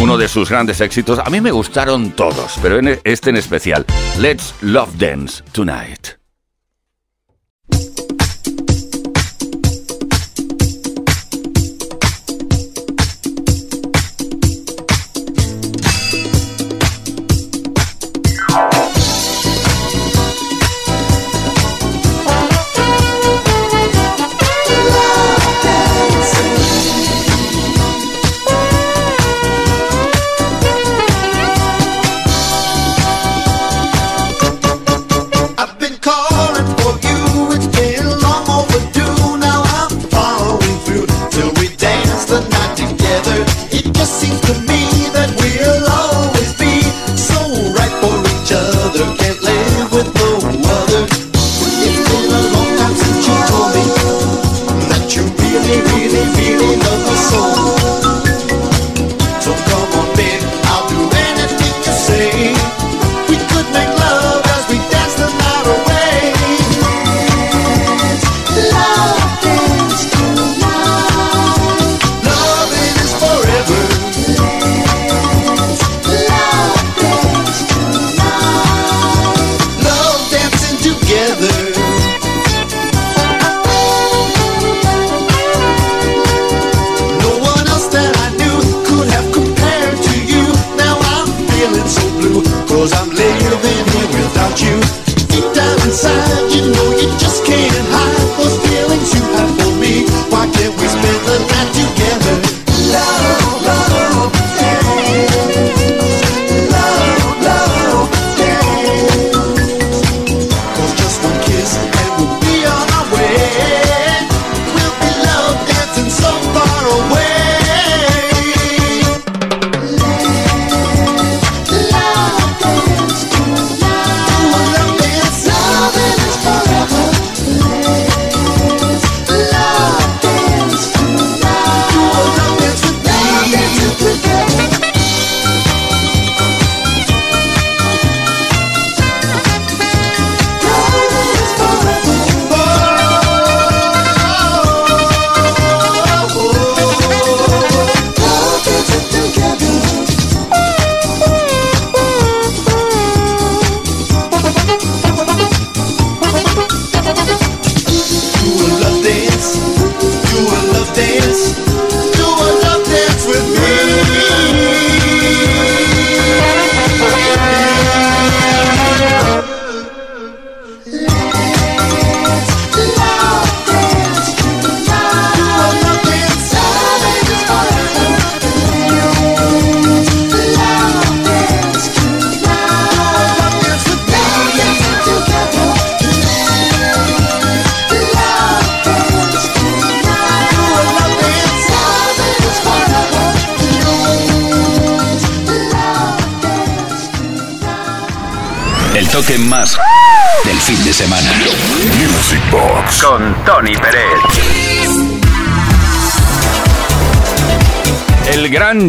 Uno 0.00 0.18
de 0.18 0.28
sus 0.28 0.50
grandes 0.50 0.80
éxitos, 0.80 1.18
a 1.18 1.30
mí 1.30 1.40
me 1.40 1.50
gustaron 1.50 2.10
todos, 2.12 2.58
pero 2.60 2.78
este 3.04 3.30
en 3.30 3.36
especial, 3.36 3.86
Let's 4.18 4.54
Love 4.60 4.94
Dance 4.98 5.42
Tonight. 5.52 6.21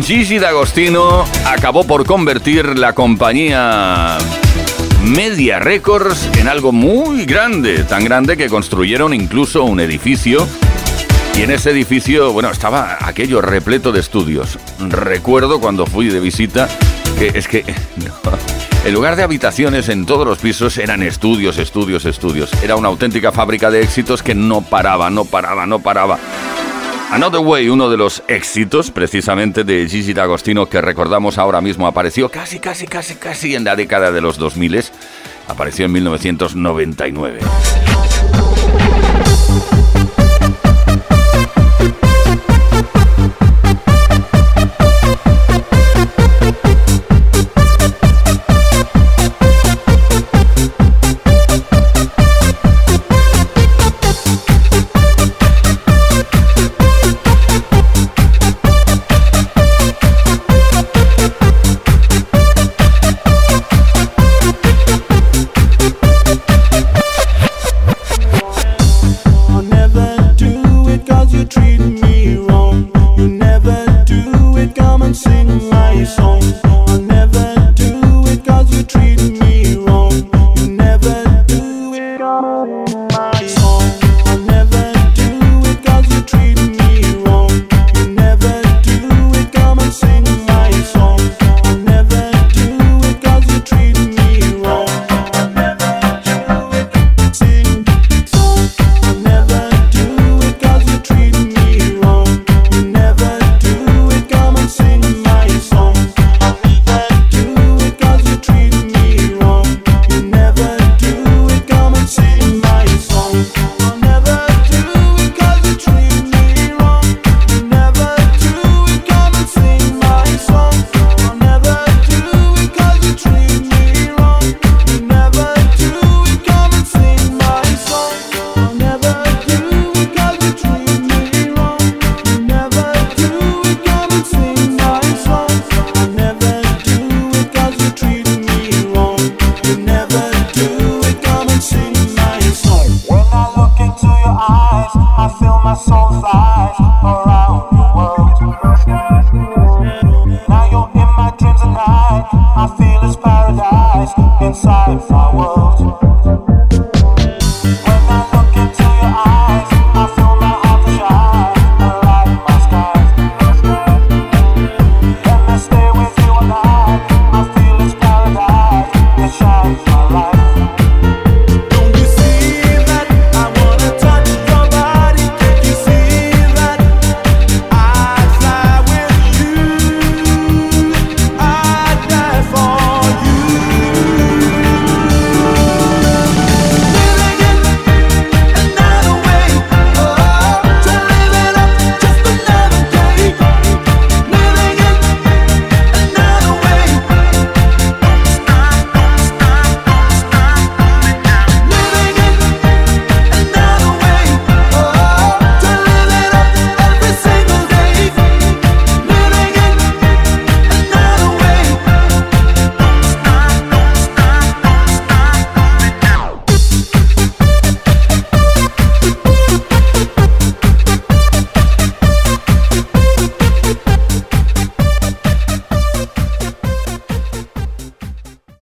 Gigi 0.02 0.40
D'Agostino 0.40 1.26
acabó 1.46 1.84
por 1.84 2.06
convertir 2.06 2.80
la 2.80 2.94
compañía 2.94 4.18
Media 5.04 5.60
Records 5.60 6.30
en 6.38 6.48
algo 6.48 6.72
muy 6.72 7.26
grande, 7.26 7.84
tan 7.84 8.04
grande 8.04 8.38
que 8.38 8.50
construyeron 8.50 9.14
incluso 9.14 9.64
un 9.64 9.80
edificio 9.80 10.48
y 11.38 11.42
en 11.42 11.52
ese 11.52 11.72
edificio, 11.72 12.32
bueno, 12.32 12.50
estaba 12.50 12.98
aquello 13.02 13.42
repleto 13.42 13.92
de 13.92 14.00
estudios. 14.00 14.58
Recuerdo 14.80 15.60
cuando 15.60 15.86
fui 15.86 16.08
de 16.08 16.20
visita 16.20 16.68
que 17.20 17.38
es 17.38 17.48
que 17.48 17.64
En 18.86 18.94
lugar 18.94 19.16
de 19.16 19.24
habitaciones 19.24 19.90
en 19.90 20.06
todos 20.06 20.28
los 20.28 20.40
pisos 20.40 20.78
eran 20.78 21.04
estudios, 21.04 21.58
estudios, 21.58 22.06
estudios. 22.06 22.52
Era 22.64 22.76
una 22.76 22.90
auténtica 22.90 23.32
fábrica 23.32 23.72
de 23.72 23.82
éxitos 23.82 24.22
que 24.24 24.36
no 24.36 24.62
paraba, 24.62 25.10
no 25.10 25.24
paraba, 25.24 25.66
no 25.66 25.80
paraba. 25.80 26.20
Another 27.14 27.42
Way, 27.42 27.70
uno 27.70 27.92
de 27.92 27.98
los 27.98 28.24
éxitos 28.28 28.90
precisamente 28.90 29.64
de 29.64 29.88
Gigi 29.88 30.14
D'Agostino 30.14 30.66
que 30.66 30.82
recordamos 30.82 31.38
ahora 31.38 31.62
mismo, 31.62 31.86
apareció 31.86 32.28
casi, 32.28 32.58
casi, 32.58 32.88
casi, 32.88 33.14
casi 33.14 33.54
en 33.54 33.64
la 33.64 33.76
década 33.76 34.12
de 34.12 34.20
los 34.20 34.40
2000. 34.40 34.84
Apareció 35.48 35.86
en 35.86 35.92
1999. 35.92 37.42